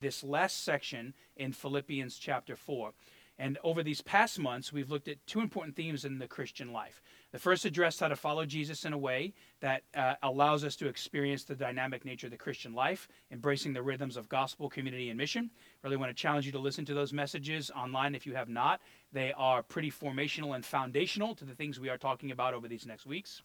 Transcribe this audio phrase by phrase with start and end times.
[0.00, 2.92] this last section in Philippians chapter 4.
[3.40, 7.00] And over these past months, we've looked at two important themes in the Christian life.
[7.32, 10.88] The first addressed how to follow Jesus in a way that uh, allows us to
[10.88, 15.16] experience the dynamic nature of the Christian life, embracing the rhythms of gospel, community, and
[15.16, 15.50] mission.
[15.82, 18.82] Really want to challenge you to listen to those messages online if you have not.
[19.10, 22.84] They are pretty formational and foundational to the things we are talking about over these
[22.84, 23.40] next weeks.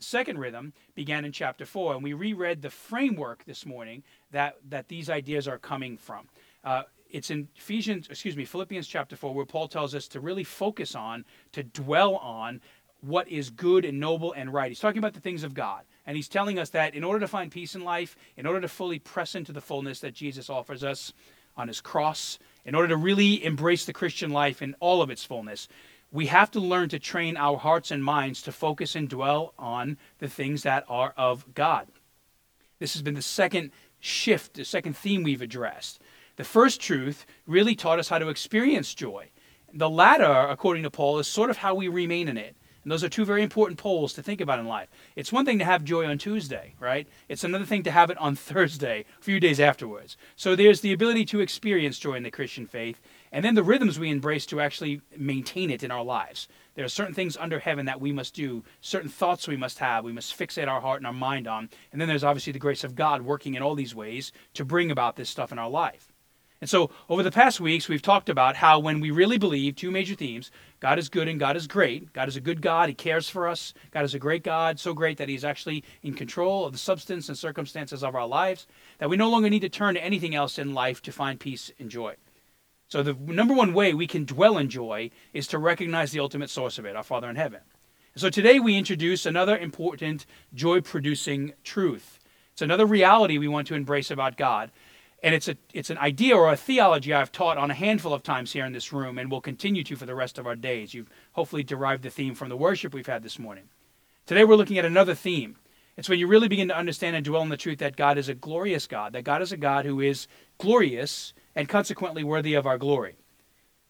[0.00, 4.88] Second rhythm began in chapter 4, and we reread the framework this morning that, that
[4.88, 6.26] these ideas are coming from.
[6.64, 10.44] Uh, it's in Ephesians, excuse me, Philippians chapter 4, where Paul tells us to really
[10.44, 12.60] focus on, to dwell on
[13.02, 14.70] what is good and noble and right.
[14.70, 15.84] He's talking about the things of God.
[16.06, 18.68] And he's telling us that in order to find peace in life, in order to
[18.68, 21.12] fully press into the fullness that Jesus offers us
[21.56, 25.24] on his cross, in order to really embrace the Christian life in all of its
[25.24, 25.68] fullness,
[26.12, 29.96] we have to learn to train our hearts and minds to focus and dwell on
[30.18, 31.86] the things that are of God.
[32.78, 36.00] This has been the second shift, the second theme we've addressed.
[36.36, 39.30] The first truth really taught us how to experience joy.
[39.72, 42.56] The latter, according to Paul, is sort of how we remain in it.
[42.82, 44.88] And those are two very important poles to think about in life.
[45.14, 47.06] It's one thing to have joy on Tuesday, right?
[47.28, 50.16] It's another thing to have it on Thursday, a few days afterwards.
[50.34, 53.00] So there's the ability to experience joy in the Christian faith,
[53.32, 56.48] and then the rhythms we embrace to actually maintain it in our lives.
[56.74, 60.04] There are certain things under heaven that we must do, certain thoughts we must have,
[60.04, 61.68] we must fixate our heart and our mind on.
[61.92, 64.90] And then there's obviously the grace of God working in all these ways to bring
[64.90, 66.12] about this stuff in our life.
[66.60, 69.90] And so, over the past weeks, we've talked about how when we really believe two
[69.90, 72.12] major themes God is good and God is great.
[72.12, 72.90] God is a good God.
[72.90, 73.72] He cares for us.
[73.92, 77.28] God is a great God, so great that He's actually in control of the substance
[77.30, 78.66] and circumstances of our lives,
[78.98, 81.70] that we no longer need to turn to anything else in life to find peace
[81.78, 82.16] and joy.
[82.90, 86.50] So, the number one way we can dwell in joy is to recognize the ultimate
[86.50, 87.60] source of it, our Father in heaven.
[88.16, 92.18] So, today we introduce another important joy producing truth.
[92.52, 94.70] It's another reality we want to embrace about God
[95.22, 98.22] and it's a it's an idea or a theology I've taught on a handful of
[98.22, 100.94] times here in this room, and will continue to for the rest of our days.
[100.94, 103.64] You've hopefully derived the theme from the worship we've had this morning.
[104.26, 105.56] Today we're looking at another theme.
[105.96, 108.28] It's when you really begin to understand and dwell on the truth that God is
[108.28, 110.26] a glorious God, that God is a God who is
[110.56, 113.16] glorious and consequently worthy of our glory.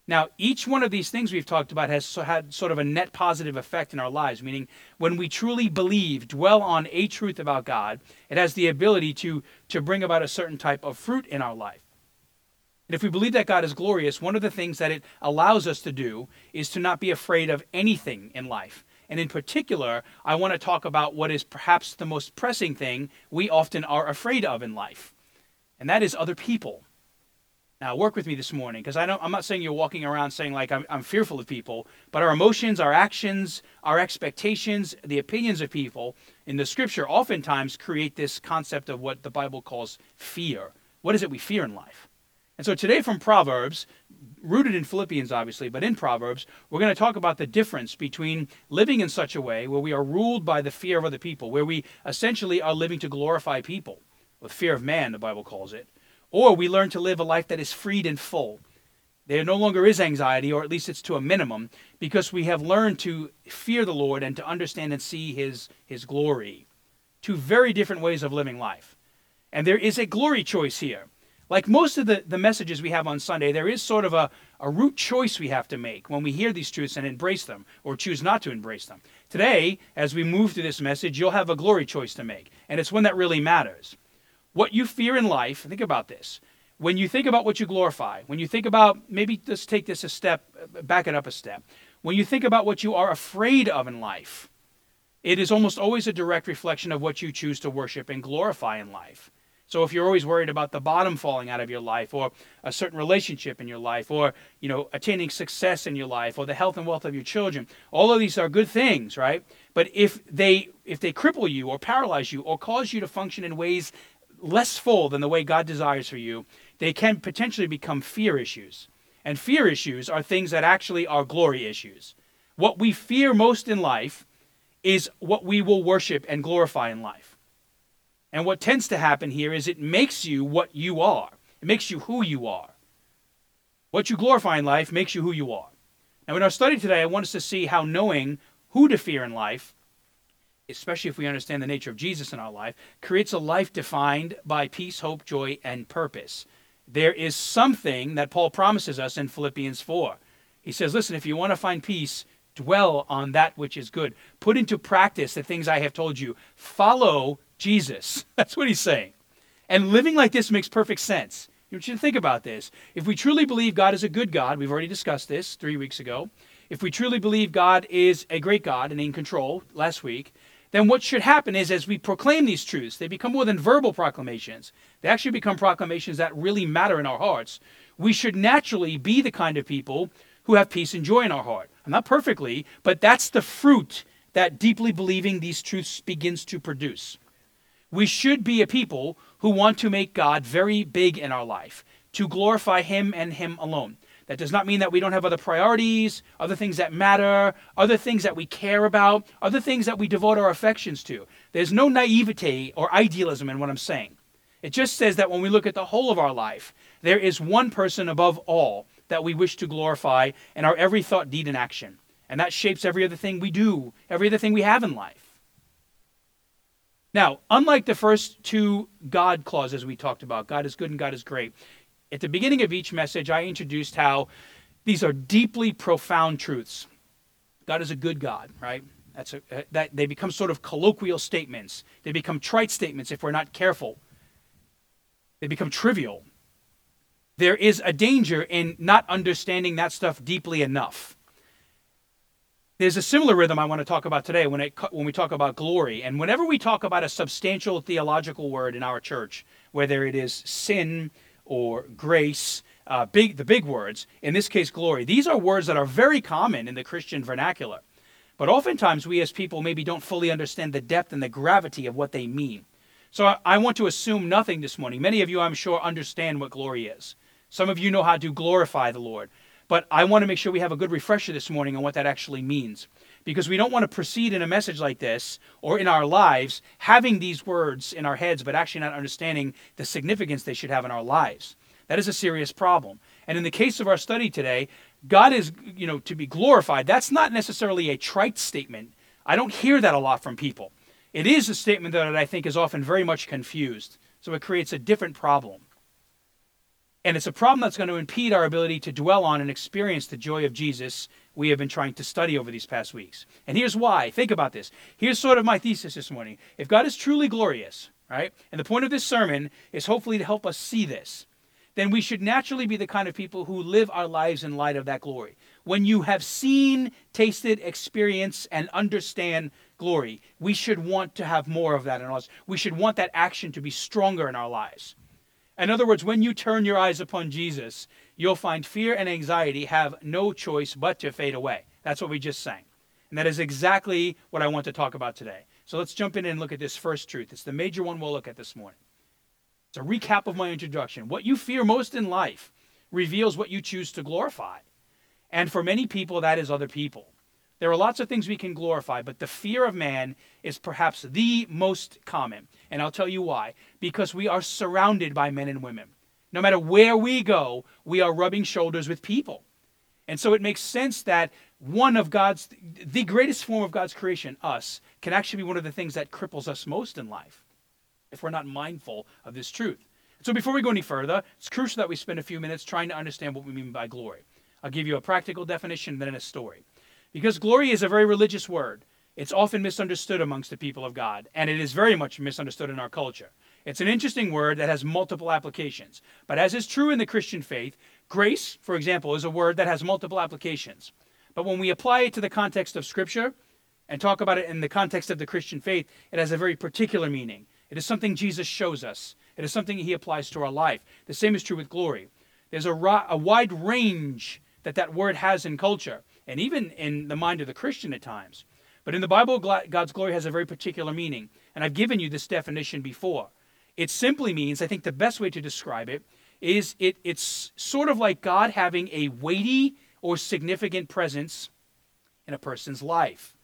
[0.09, 3.13] Now, each one of these things we've talked about has had sort of a net
[3.13, 4.67] positive effect in our lives, meaning
[4.99, 9.45] when we truly believe, dwell on a truth about God, it has the ability to,
[9.69, 11.81] to bring about a certain type of fruit in our life.
[12.89, 15.69] And if we believe that God is glorious, one of the things that it allows
[15.69, 18.85] us to do is to not be afraid of anything in life.
[19.09, 23.11] And in particular, I want to talk about what is perhaps the most pressing thing
[23.31, 25.15] we often are afraid of in life,
[25.79, 26.83] and that is other people.
[27.81, 30.71] Now, work with me this morning because I'm not saying you're walking around saying, like,
[30.71, 35.71] I'm, I'm fearful of people, but our emotions, our actions, our expectations, the opinions of
[35.71, 36.15] people
[36.45, 40.73] in the scripture oftentimes create this concept of what the Bible calls fear.
[41.01, 42.07] What is it we fear in life?
[42.59, 43.87] And so today from Proverbs,
[44.43, 48.49] rooted in Philippians, obviously, but in Proverbs, we're going to talk about the difference between
[48.69, 51.51] living in such a way where we are ruled by the fear of other people,
[51.51, 54.03] where we essentially are living to glorify people,
[54.39, 55.89] with fear of man, the Bible calls it
[56.31, 58.61] or we learn to live a life that is freed and full.
[59.27, 62.63] There no longer is anxiety, or at least it's to a minimum, because we have
[62.63, 66.67] learned to fear the Lord and to understand and see His, His glory.
[67.23, 68.97] Two very different ways of living life.
[69.53, 71.07] And there is a glory choice here.
[71.49, 74.31] Like most of the, the messages we have on Sunday, there is sort of a,
[74.61, 77.67] a root choice we have to make when we hear these truths and embrace them,
[77.83, 79.01] or choose not to embrace them.
[79.29, 82.79] Today, as we move through this message, you'll have a glory choice to make, and
[82.79, 83.97] it's one that really matters.
[84.53, 86.41] What you fear in life, think about this.
[86.79, 90.03] When you think about what you glorify, when you think about, maybe let's take this
[90.03, 90.45] a step,
[90.83, 91.63] back it up a step.
[92.03, 94.49] When you think about what you are afraid of in life,
[95.23, 98.79] it is almost always a direct reflection of what you choose to worship and glorify
[98.79, 99.31] in life.
[99.67, 102.33] So if you're always worried about the bottom falling out of your life or
[102.65, 106.47] a certain relationship in your life or, you know, attaining success in your life or
[106.47, 109.45] the health and wealth of your children, all of these are good things, right?
[109.73, 113.45] But if they if they cripple you or paralyze you or cause you to function
[113.45, 113.93] in ways
[114.41, 116.47] less full than the way God desires for you,
[116.79, 118.89] they can potentially become fear issues.
[119.25, 122.15] And fear issues are things that actually are glory issues.
[122.57, 124.27] What we fear most in life
[124.83, 127.37] is what we will worship and glorify in life.
[128.33, 131.31] And what tends to happen here is it makes you what you are,
[131.61, 132.71] it makes you who you are.
[133.91, 135.69] What you glorify in life makes you who you are.
[136.29, 138.39] Now, in our study today, I want us to see how knowing
[138.71, 139.75] who to fear in life
[140.71, 144.37] especially if we understand the nature of Jesus in our life, creates a life defined
[144.45, 146.47] by peace, hope, joy, and purpose.
[146.87, 150.17] There is something that Paul promises us in Philippians 4.
[150.61, 152.25] He says, Listen, if you want to find peace,
[152.55, 154.15] dwell on that which is good.
[154.41, 156.37] Put into practice the things I have told you.
[156.57, 158.25] Follow Jesus.
[158.37, 159.13] That's what he's saying.
[159.69, 161.49] And living like this makes perfect sense.
[161.71, 162.73] You want you to think about this.
[162.97, 166.01] If we truly believe God is a good God, we've already discussed this three weeks
[166.01, 166.29] ago.
[166.69, 170.35] If we truly believe God is a great God and in control last week,
[170.71, 173.93] then what should happen is as we proclaim these truths, they become more than verbal
[173.93, 174.73] proclamations.
[175.01, 177.59] They actually become proclamations that really matter in our hearts.
[177.99, 180.11] We should naturally be the kind of people
[180.45, 181.71] who have peace and joy in our heart.
[181.87, 187.19] Not perfectly, but that's the fruit that deeply believing these truths begins to produce.
[187.91, 191.85] We should be a people who want to make God very big in our life,
[192.13, 193.97] to glorify Him and Him alone.
[194.31, 197.97] That does not mean that we don't have other priorities, other things that matter, other
[197.97, 201.27] things that we care about, other things that we devote our affections to.
[201.51, 204.19] There's no naivete or idealism in what I'm saying.
[204.63, 206.73] It just says that when we look at the whole of our life,
[207.03, 211.29] there is one person above all that we wish to glorify in our every thought,
[211.29, 211.99] deed, and action.
[212.29, 215.31] And that shapes every other thing we do, every other thing we have in life.
[217.13, 221.13] Now, unlike the first two God clauses we talked about, God is good and God
[221.13, 221.53] is great,
[222.13, 224.29] at the beginning of each message, I introduced how
[224.85, 226.87] these are deeply profound truths.
[227.67, 228.83] God is a good God, right?
[229.15, 231.85] That's a, uh, that they become sort of colloquial statements.
[232.03, 233.99] They become trite statements if we're not careful.
[235.41, 236.25] They become trivial.
[237.37, 241.17] There is a danger in not understanding that stuff deeply enough.
[242.79, 245.33] There's a similar rhythm I want to talk about today when, it, when we talk
[245.33, 246.03] about glory.
[246.03, 250.33] And whenever we talk about a substantial theological word in our church, whether it is
[250.47, 251.11] sin,
[251.51, 254.07] or grace, uh, big the big words.
[254.23, 255.05] In this case, glory.
[255.05, 257.81] These are words that are very common in the Christian vernacular,
[258.39, 261.97] but oftentimes we as people maybe don't fully understand the depth and the gravity of
[261.97, 262.67] what they mean.
[263.11, 265.03] So I, I want to assume nothing this morning.
[265.03, 267.17] Many of you, I'm sure, understand what glory is.
[267.51, 269.29] Some of you know how to glorify the Lord.
[269.67, 271.95] But I want to make sure we have a good refresher this morning on what
[271.95, 272.87] that actually means.
[273.25, 276.63] Because we don't want to proceed in a message like this or in our lives
[276.79, 280.85] having these words in our heads, but actually not understanding the significance they should have
[280.85, 281.57] in our lives.
[281.89, 283.01] That is a serious problem.
[283.27, 284.69] And in the case of our study today,
[285.09, 286.87] God is, you know, to be glorified.
[286.87, 288.95] That's not necessarily a trite statement.
[289.27, 290.73] I don't hear that a lot from people.
[291.13, 293.99] It is a statement that I think is often very much confused.
[294.21, 295.63] So it creates a different problem.
[297.05, 300.07] And it's a problem that's going to impede our ability to dwell on and experience
[300.07, 303.27] the joy of Jesus we have been trying to study over these past weeks.
[303.47, 304.11] And here's why.
[304.11, 304.71] Think about this.
[304.97, 306.39] Here's sort of my thesis this morning.
[306.59, 310.25] If God is truly glorious, right, and the point of this sermon is hopefully to
[310.25, 311.27] help us see this,
[311.77, 314.77] then we should naturally be the kind of people who live our lives in light
[314.77, 315.37] of that glory.
[315.65, 321.75] When you have seen, tasted, experienced, and understand glory, we should want to have more
[321.75, 322.29] of that in us.
[322.47, 324.97] We should want that action to be stronger in our lives.
[325.57, 327.87] In other words, when you turn your eyes upon Jesus,
[328.21, 331.65] you'll find fear and anxiety have no choice but to fade away.
[331.83, 332.65] That's what we just sang.
[333.09, 335.47] And that is exactly what I want to talk about today.
[335.65, 337.33] So let's jump in and look at this first truth.
[337.33, 338.79] It's the major one we'll look at this morning.
[339.71, 341.09] It's a recap of my introduction.
[341.09, 342.53] What you fear most in life
[342.93, 344.59] reveals what you choose to glorify.
[345.31, 347.07] And for many people, that is other people.
[347.59, 351.07] There are lots of things we can glorify, but the fear of man is perhaps
[351.09, 352.49] the most common.
[352.71, 353.55] And I'll tell you why.
[353.81, 355.89] Because we are surrounded by men and women.
[356.33, 359.43] No matter where we go, we are rubbing shoulders with people.
[360.07, 362.49] And so it makes sense that one of God's,
[362.85, 366.11] the greatest form of God's creation, us, can actually be one of the things that
[366.11, 367.45] cripples us most in life
[368.11, 369.79] if we're not mindful of this truth.
[370.23, 372.89] So before we go any further, it's crucial that we spend a few minutes trying
[372.89, 374.23] to understand what we mean by glory.
[374.63, 376.65] I'll give you a practical definition then a story.
[377.13, 378.85] Because glory is a very religious word.
[379.17, 382.79] It's often misunderstood amongst the people of God, and it is very much misunderstood in
[382.79, 383.31] our culture.
[383.65, 386.01] It's an interesting word that has multiple applications.
[386.27, 387.77] But as is true in the Christian faith,
[388.09, 390.93] grace, for example, is a word that has multiple applications.
[391.35, 393.35] But when we apply it to the context of Scripture
[393.89, 396.57] and talk about it in the context of the Christian faith, it has a very
[396.57, 397.47] particular meaning.
[397.69, 400.81] It is something Jesus shows us, it is something he applies to our life.
[401.07, 402.09] The same is true with glory.
[402.51, 402.73] There's a,
[403.09, 407.47] a wide range that that word has in culture and even in the mind of
[407.47, 408.45] the Christian at times.
[408.85, 411.29] But in the Bible, God's glory has a very particular meaning.
[411.55, 413.29] And I've given you this definition before.
[413.77, 416.03] It simply means, I think the best way to describe it
[416.41, 421.51] is it, it's sort of like God having a weighty or significant presence
[422.27, 423.37] in a person's life.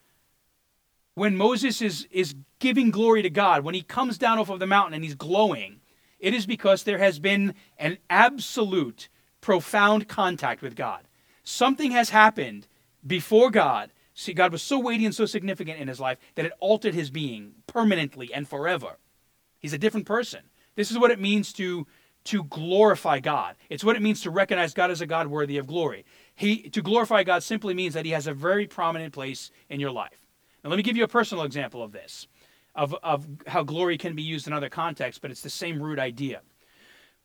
[1.14, 4.66] When Moses is, is giving glory to God, when he comes down off of the
[4.66, 5.80] mountain and he's glowing,
[6.18, 9.08] it is because there has been an absolute,
[9.40, 11.02] profound contact with God.
[11.44, 12.66] Something has happened
[13.06, 16.52] before God, see, God was so weighty and so significant in his life that it
[16.58, 18.98] altered his being permanently and forever.
[19.66, 20.42] He's a different person.
[20.76, 21.88] This is what it means to
[22.26, 23.56] to glorify God.
[23.68, 26.04] It's what it means to recognize God as a God worthy of glory.
[26.36, 29.90] He to glorify God simply means that he has a very prominent place in your
[29.90, 30.24] life.
[30.62, 32.28] Now let me give you a personal example of this,
[32.76, 35.98] of, of how glory can be used in other contexts, but it's the same root
[35.98, 36.42] idea.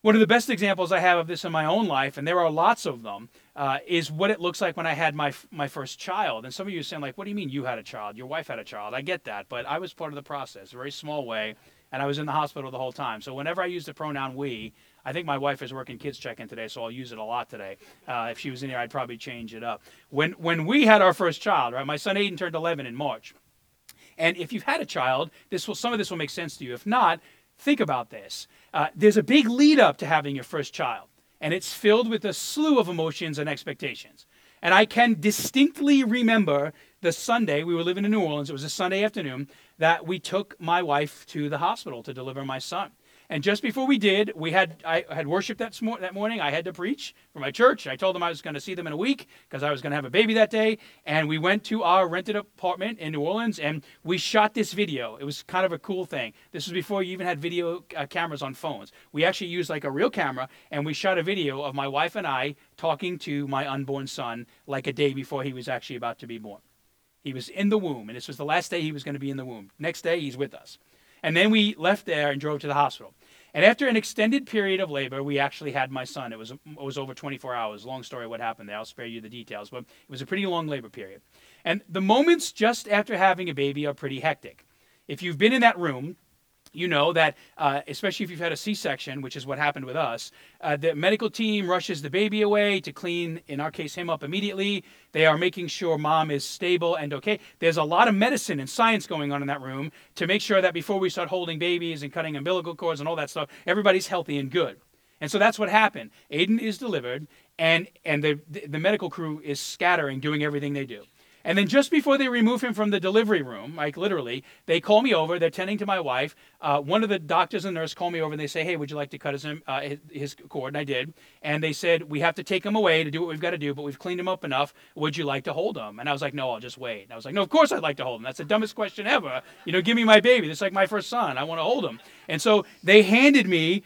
[0.02, 2.40] One of the best examples I have of this in my own life, and there
[2.40, 5.68] are lots of them, uh, is what it looks like when I had my my
[5.68, 6.44] first child.
[6.44, 8.18] And some of you are saying, like, "What do you mean you had a child?
[8.18, 10.74] Your wife had a child?" I get that, but I was part of the process,
[10.74, 11.54] a very small way,
[11.92, 13.22] and I was in the hospital the whole time.
[13.22, 16.48] So whenever I use the pronoun "we," I think my wife is working kids check-in
[16.48, 17.78] today, so I'll use it a lot today.
[18.08, 19.82] Uh, if she was in here, I'd probably change it up.
[20.10, 21.86] When when we had our first child, right?
[21.86, 23.34] My son Aiden turned 11 in March,
[24.18, 26.66] and if you've had a child, this will some of this will make sense to
[26.66, 26.74] you.
[26.74, 27.20] If not,
[27.58, 28.48] think about this.
[28.74, 31.08] Uh, there's a big lead up to having your first child,
[31.40, 34.26] and it's filled with a slew of emotions and expectations.
[34.62, 38.64] And I can distinctly remember the Sunday, we were living in New Orleans, it was
[38.64, 39.50] a Sunday afternoon,
[39.82, 42.92] that we took my wife to the hospital to deliver my son.
[43.32, 46.40] And just before we did, we had I had worship that, that morning.
[46.40, 47.88] I had to preach for my church.
[47.88, 49.82] I told them I was going to see them in a week because I was
[49.82, 50.78] going to have a baby that day.
[51.04, 55.16] And we went to our rented apartment in New Orleans and we shot this video.
[55.16, 56.34] It was kind of a cool thing.
[56.52, 58.92] This was before you even had video uh, cameras on phones.
[59.14, 62.16] We actually used like a real camera and we shot a video of my wife
[62.16, 66.20] and I talking to my unborn son like a day before he was actually about
[66.20, 66.62] to be born.
[67.24, 69.20] He was in the womb, and this was the last day he was going to
[69.20, 69.70] be in the womb.
[69.78, 70.78] Next day, he's with us.
[71.24, 73.14] And then we left there and drove to the hospital.
[73.54, 76.34] And after an extended period of labor, we actually had my son.
[76.34, 77.86] It was it was over 24 hours.
[77.86, 78.78] Long story what happened there.
[78.78, 81.22] I'll spare you the details, but it was a pretty long labor period.
[81.66, 84.66] And the moments just after having a baby are pretty hectic.
[85.08, 86.16] If you've been in that room,
[86.74, 89.86] you know that, uh, especially if you've had a C section, which is what happened
[89.86, 93.96] with us, uh, the medical team rushes the baby away to clean, in our case,
[93.96, 94.84] him up immediately.
[95.12, 97.40] They are making sure mom is stable and okay.
[97.60, 100.62] There's a lot of medicine and science going on in that room to make sure
[100.62, 104.08] that before we start holding babies and cutting umbilical cords and all that stuff, everybody's
[104.08, 104.80] healthy and good.
[105.20, 106.10] And so that's what happened.
[106.32, 107.28] Aiden is delivered,
[107.60, 111.04] and, and the, the medical crew is scattering, doing everything they do.
[111.44, 115.02] And then just before they remove him from the delivery room, like literally, they call
[115.02, 115.40] me over.
[115.40, 116.36] They're tending to my wife.
[116.62, 118.92] Uh, one of the doctors and nurse call me over and they say, "Hey, would
[118.92, 119.82] you like to cut his, uh,
[120.12, 121.14] his cord?" And I did.
[121.42, 123.58] And they said, "We have to take him away to do what we've got to
[123.58, 124.74] do, but we've cleaned him up enough.
[124.96, 127.14] Would you like to hold him?" And I was like, "No, I'll just wait." And
[127.14, 128.24] I was like, "No, of course I'd like to hold him.
[128.24, 129.42] That's the dumbest question ever.
[129.66, 130.48] You know, give me my baby.
[130.48, 131.38] That's like my first son.
[131.38, 133.84] I want to hold him." And so they handed me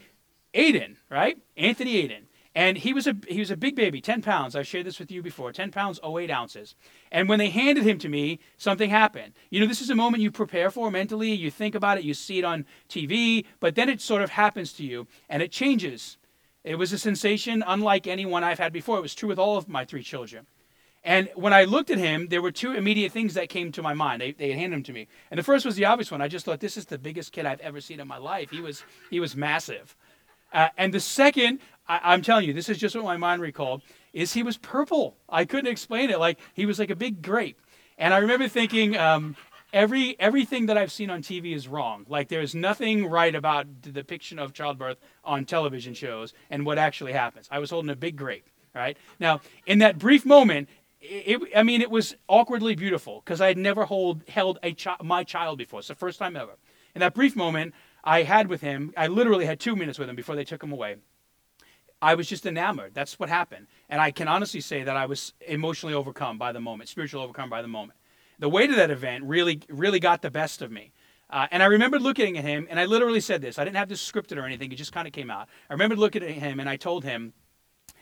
[0.54, 1.38] Aiden, right?
[1.56, 2.25] Anthony Aiden.
[2.56, 4.56] And he was a he was a big baby, 10 pounds.
[4.56, 5.52] I've shared this with you before.
[5.52, 6.74] 10 pounds, 08 ounces.
[7.12, 9.34] And when they handed him to me, something happened.
[9.50, 11.32] You know, this is a moment you prepare for mentally.
[11.32, 14.72] You think about it, you see it on TV, but then it sort of happens
[14.74, 16.16] to you and it changes.
[16.64, 18.96] It was a sensation unlike any one I've had before.
[18.96, 20.46] It was true with all of my three children.
[21.04, 23.92] And when I looked at him, there were two immediate things that came to my
[23.92, 24.22] mind.
[24.22, 25.08] They, they handed him to me.
[25.30, 26.22] And the first was the obvious one.
[26.22, 28.50] I just thought, this is the biggest kid I've ever seen in my life.
[28.50, 29.94] He was, he was massive.
[30.52, 33.82] Uh, and the second, I, am telling you, this is just what my mind recalled,
[34.12, 35.16] is he was purple.
[35.28, 36.18] I couldn't explain it.
[36.18, 37.60] Like he was like a big grape.
[37.98, 39.36] And I remember thinking, um,
[39.72, 42.06] every everything that I've seen on TV is wrong.
[42.08, 47.12] Like there's nothing right about the depiction of childbirth on television shows and what actually
[47.12, 47.48] happens.
[47.50, 48.48] I was holding a big grape.
[48.74, 50.68] Right now, in that brief moment,
[51.00, 54.96] it, I mean, it was awkwardly beautiful because I had never hold, held a chi-
[55.02, 55.80] my child before.
[55.80, 56.52] It's the first time ever.
[56.94, 57.74] In that brief moment,
[58.06, 60.72] I had with him, I literally had two minutes with him before they took him
[60.72, 60.96] away.
[62.00, 62.94] I was just enamored.
[62.94, 63.66] That's what happened.
[63.88, 67.50] And I can honestly say that I was emotionally overcome by the moment, spiritually overcome
[67.50, 67.98] by the moment.
[68.38, 70.92] The weight of that event really, really got the best of me.
[71.28, 73.58] Uh, and I remember looking at him, and I literally said this.
[73.58, 75.48] I didn't have this scripted or anything, it just kind of came out.
[75.68, 77.32] I remember looking at him, and I told him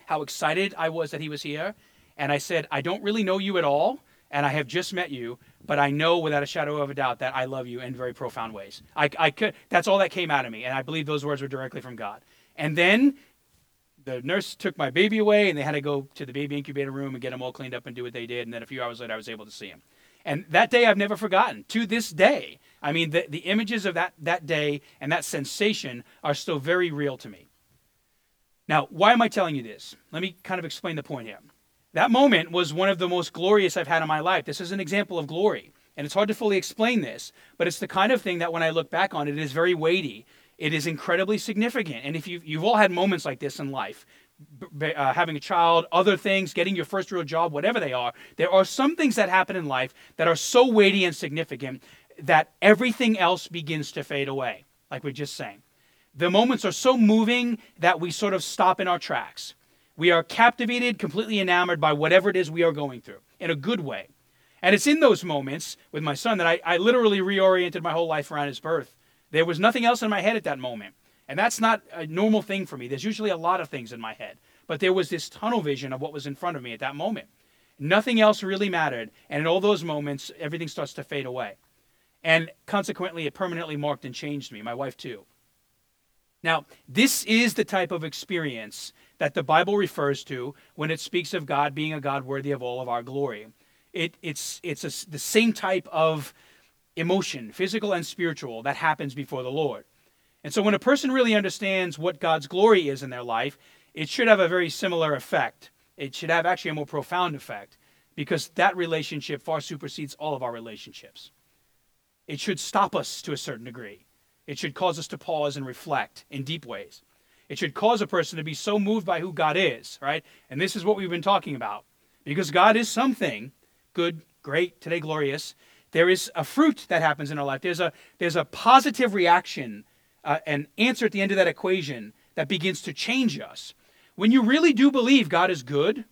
[0.05, 1.73] how excited I was that he was here.
[2.17, 3.99] And I said, I don't really know you at all,
[4.35, 7.19] and I have just met you, but I know without a shadow of a doubt
[7.19, 8.83] that I love you in very profound ways.
[8.93, 11.41] I, I could, that's all that came out of me, and I believe those words
[11.41, 12.21] were directly from God.
[12.57, 13.15] And then
[14.03, 16.91] the nurse took my baby away, and they had to go to the baby incubator
[16.91, 18.45] room and get him all cleaned up and do what they did.
[18.45, 19.81] And then a few hours later, I was able to see him.
[20.25, 21.63] And that day, I've never forgotten.
[21.69, 26.03] To this day, I mean, the, the images of that, that day and that sensation
[26.25, 27.47] are still very real to me.
[28.67, 29.95] Now, why am I telling you this?
[30.11, 31.39] Let me kind of explain the point here.
[31.95, 34.43] That moment was one of the most glorious I've had in my life.
[34.43, 35.71] This is an example of glory.
[35.95, 38.61] And it's hard to fully explain this, but it's the kind of thing that when
[38.61, 40.25] I look back on it, it is very weighty.
[40.57, 42.01] It is incredibly significant.
[42.03, 44.05] And if you've, you've all had moments like this in life,
[44.81, 48.51] uh, having a child, other things, getting your first real job, whatever they are, there
[48.51, 51.81] are some things that happen in life that are so weighty and significant
[52.19, 55.61] that everything else begins to fade away, like we are just saying.
[56.13, 59.55] The moments are so moving that we sort of stop in our tracks.
[59.97, 63.55] We are captivated, completely enamored by whatever it is we are going through in a
[63.55, 64.09] good way.
[64.61, 68.07] And it's in those moments with my son that I, I literally reoriented my whole
[68.07, 68.95] life around his birth.
[69.31, 70.95] There was nothing else in my head at that moment.
[71.27, 72.87] And that's not a normal thing for me.
[72.87, 74.37] There's usually a lot of things in my head.
[74.67, 76.95] But there was this tunnel vision of what was in front of me at that
[76.95, 77.27] moment.
[77.77, 79.11] Nothing else really mattered.
[79.29, 81.55] And in all those moments, everything starts to fade away.
[82.23, 85.25] And consequently, it permanently marked and changed me, my wife too.
[86.41, 91.33] Now, this is the type of experience that the Bible refers to when it speaks
[91.33, 93.47] of God being a God worthy of all of our glory.
[93.93, 96.33] It, it's it's a, the same type of
[96.95, 99.85] emotion, physical and spiritual, that happens before the Lord.
[100.43, 103.57] And so when a person really understands what God's glory is in their life,
[103.93, 105.71] it should have a very similar effect.
[105.97, 107.77] It should have actually a more profound effect
[108.15, 111.31] because that relationship far supersedes all of our relationships.
[112.27, 114.05] It should stop us to a certain degree.
[114.47, 117.01] It should cause us to pause and reflect in deep ways.
[117.47, 120.23] It should cause a person to be so moved by who God is, right?
[120.49, 121.85] And this is what we've been talking about.
[122.23, 123.51] Because God is something
[123.93, 125.53] good, great, today glorious.
[125.91, 127.61] There is a fruit that happens in our life.
[127.61, 129.85] There's a there's a positive reaction
[130.25, 133.73] uh, an answer at the end of that equation that begins to change us.
[134.15, 136.05] When you really do believe God is good,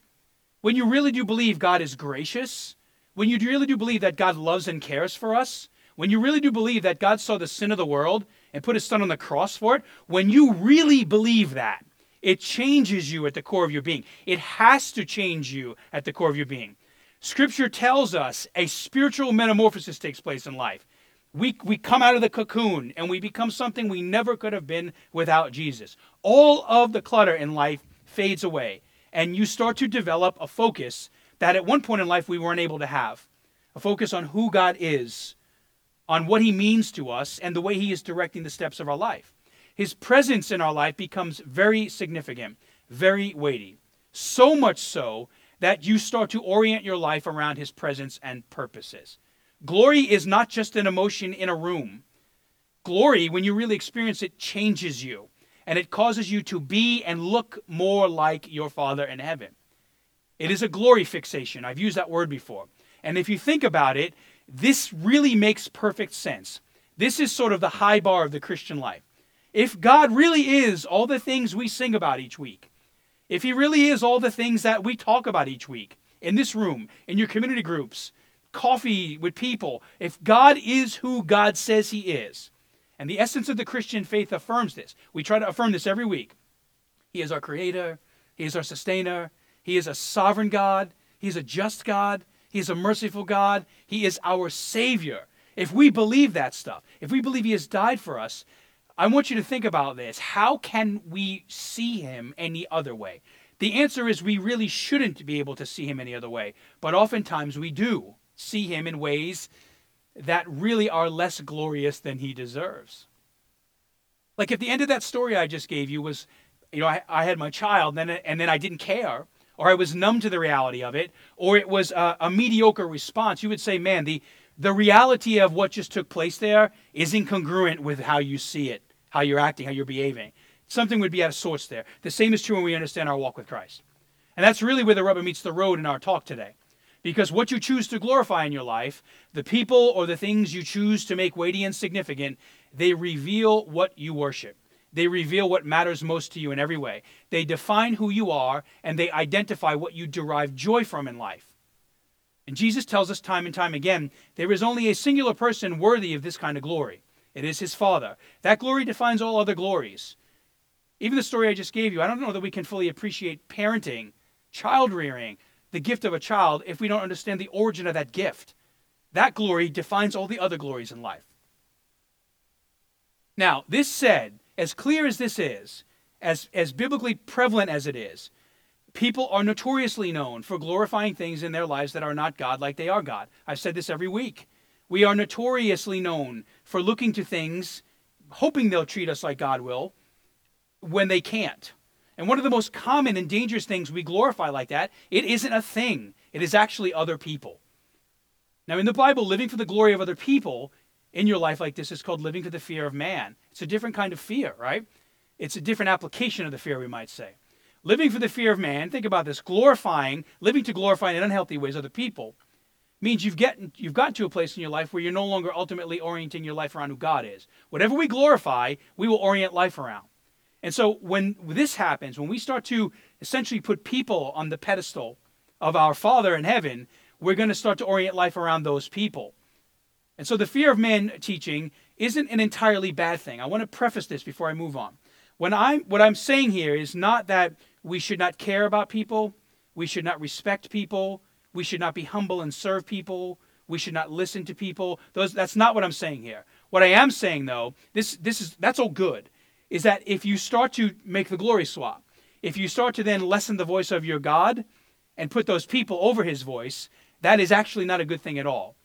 [0.61, 2.75] when you really do believe God is gracious,
[3.15, 6.39] when you really do believe that God loves and cares for us, when you really
[6.39, 9.07] do believe that God saw the sin of the world and put his son on
[9.07, 11.85] the cross for it, when you really believe that,
[12.21, 14.05] it changes you at the core of your being.
[14.25, 16.77] It has to change you at the core of your being.
[17.19, 20.85] Scripture tells us a spiritual metamorphosis takes place in life
[21.33, 24.67] we, we come out of the cocoon and we become something we never could have
[24.67, 25.97] been without Jesus.
[26.21, 28.81] All of the clutter in life fades away,
[29.11, 32.59] and you start to develop a focus that at one point in life we weren't
[32.59, 33.27] able to have
[33.75, 35.33] a focus on who God is,
[36.13, 38.87] on what He means to us, and the way He is directing the steps of
[38.87, 39.33] our life.
[39.73, 43.79] His presence in our life becomes very significant, very weighty.
[44.11, 45.27] So much so
[45.59, 49.17] that you start to orient your life around His presence and purposes.
[49.65, 52.03] Glory is not just an emotion in a room.
[52.83, 55.29] Glory, when you really experience it, changes you
[55.65, 59.55] and it causes you to be and look more like your Father in heaven.
[60.37, 61.65] It is a glory fixation.
[61.65, 62.65] I've used that word before.
[63.03, 64.13] And if you think about it,
[64.47, 66.61] this really makes perfect sense.
[66.97, 69.03] This is sort of the high bar of the Christian life.
[69.53, 72.71] If God really is all the things we sing about each week,
[73.29, 76.55] if He really is all the things that we talk about each week in this
[76.55, 78.11] room, in your community groups,
[78.53, 82.49] coffee with people, if God is who God says he is,
[82.97, 86.05] and the essence of the Christian faith affirms this, we try to affirm this every
[86.05, 86.35] week.
[87.11, 87.99] He is our creator,
[88.35, 92.59] he is our sustainer, he is a sovereign God, he is a just God, he
[92.59, 95.25] is a merciful God, he is our savior.
[95.55, 98.45] If we believe that stuff, if we believe he has died for us,
[98.95, 100.19] I want you to think about this.
[100.19, 103.23] How can we see him any other way?
[103.57, 106.93] The answer is we really shouldn't be able to see him any other way, but
[106.93, 109.49] oftentimes we do see him in ways
[110.15, 113.07] that really are less glorious than he deserves.
[114.37, 116.27] Like if the end of that story I just gave you was,
[116.71, 119.25] you know, I, I had my child and then, and then I didn't care,
[119.57, 122.87] or I was numb to the reality of it, or it was a, a mediocre
[122.87, 124.21] response, you would say, man, the,
[124.57, 128.81] the reality of what just took place there is incongruent with how you see it,
[129.09, 130.31] how you're acting, how you're behaving.
[130.67, 131.85] Something would be out of sorts there.
[132.01, 133.83] The same is true when we understand our walk with Christ.
[134.35, 136.55] And that's really where the rubber meets the road in our talk today.
[137.03, 140.63] Because what you choose to glorify in your life, the people or the things you
[140.63, 142.39] choose to make weighty and significant,
[142.73, 144.55] they reveal what you worship.
[144.93, 147.01] They reveal what matters most to you in every way.
[147.31, 151.47] They define who you are and they identify what you derive joy from in life.
[152.47, 156.13] And Jesus tells us time and time again there is only a singular person worthy
[156.13, 157.01] of this kind of glory.
[157.33, 158.17] It is his Father.
[158.43, 160.15] That glory defines all other glories.
[160.99, 163.47] Even the story I just gave you, I don't know that we can fully appreciate
[163.47, 164.11] parenting,
[164.51, 165.37] child rearing,
[165.71, 168.53] the gift of a child if we don't understand the origin of that gift.
[169.11, 171.23] That glory defines all the other glories in life.
[173.35, 175.83] Now, this said, as clear as this is,
[176.21, 178.29] as, as biblically prevalent as it is,
[178.93, 182.77] people are notoriously known for glorifying things in their lives that are not God like
[182.77, 183.27] they are God.
[183.47, 184.47] I've said this every week.
[184.89, 187.81] We are notoriously known for looking to things,
[188.29, 189.93] hoping they'll treat us like God will,
[190.81, 191.73] when they can't.
[192.17, 195.51] And one of the most common and dangerous things we glorify like that, it isn't
[195.51, 196.13] a thing.
[196.31, 197.59] It is actually other people.
[198.67, 200.71] Now, in the Bible, living for the glory of other people
[201.13, 203.35] in your life like this is called living for the fear of man.
[203.51, 204.85] It's a different kind of fear, right?
[205.37, 207.35] It's a different application of the fear, we might say.
[207.83, 211.57] Living for the fear of man, think about this, glorifying, living to glorify in unhealthy
[211.57, 212.35] ways other people
[213.01, 215.53] means you've gotten you've gotten to a place in your life where you're no longer
[215.53, 217.45] ultimately orienting your life around who God is.
[217.69, 220.07] Whatever we glorify, we will orient life around.
[220.63, 225.17] And so when this happens, when we start to essentially put people on the pedestal
[225.59, 226.87] of our Father in heaven,
[227.19, 229.33] we're going to start to orient life around those people.
[230.17, 233.41] And so the fear of man teaching isn't an entirely bad thing.
[233.41, 234.97] I want to preface this before I move on.
[235.37, 239.33] When I'm, what I'm saying here is not that we should not care about people,
[239.75, 241.21] we should not respect people,
[241.53, 244.99] we should not be humble and serve people, we should not listen to people.
[245.13, 246.45] Those that's not what I'm saying here.
[246.69, 249.29] What I am saying though, this this is that's all good
[249.69, 252.03] is that if you start to make the glory swap,
[252.41, 254.65] if you start to then lessen the voice of your God
[255.17, 256.89] and put those people over his voice,
[257.21, 258.75] that is actually not a good thing at all.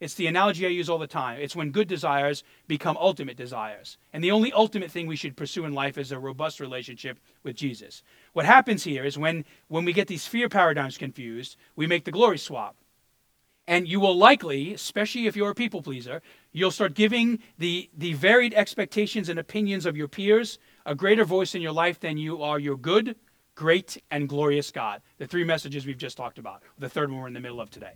[0.00, 1.40] It's the analogy I use all the time.
[1.40, 3.98] It's when good desires become ultimate desires.
[4.12, 7.56] And the only ultimate thing we should pursue in life is a robust relationship with
[7.56, 8.04] Jesus.
[8.32, 12.12] What happens here is when, when we get these fear paradigms confused, we make the
[12.12, 12.76] glory swap.
[13.66, 18.14] And you will likely, especially if you're a people pleaser, you'll start giving the, the
[18.14, 22.42] varied expectations and opinions of your peers a greater voice in your life than you
[22.42, 23.16] are your good,
[23.56, 25.02] great, and glorious God.
[25.18, 26.62] The three messages we've just talked about.
[26.78, 27.92] The third one we're in the middle of today.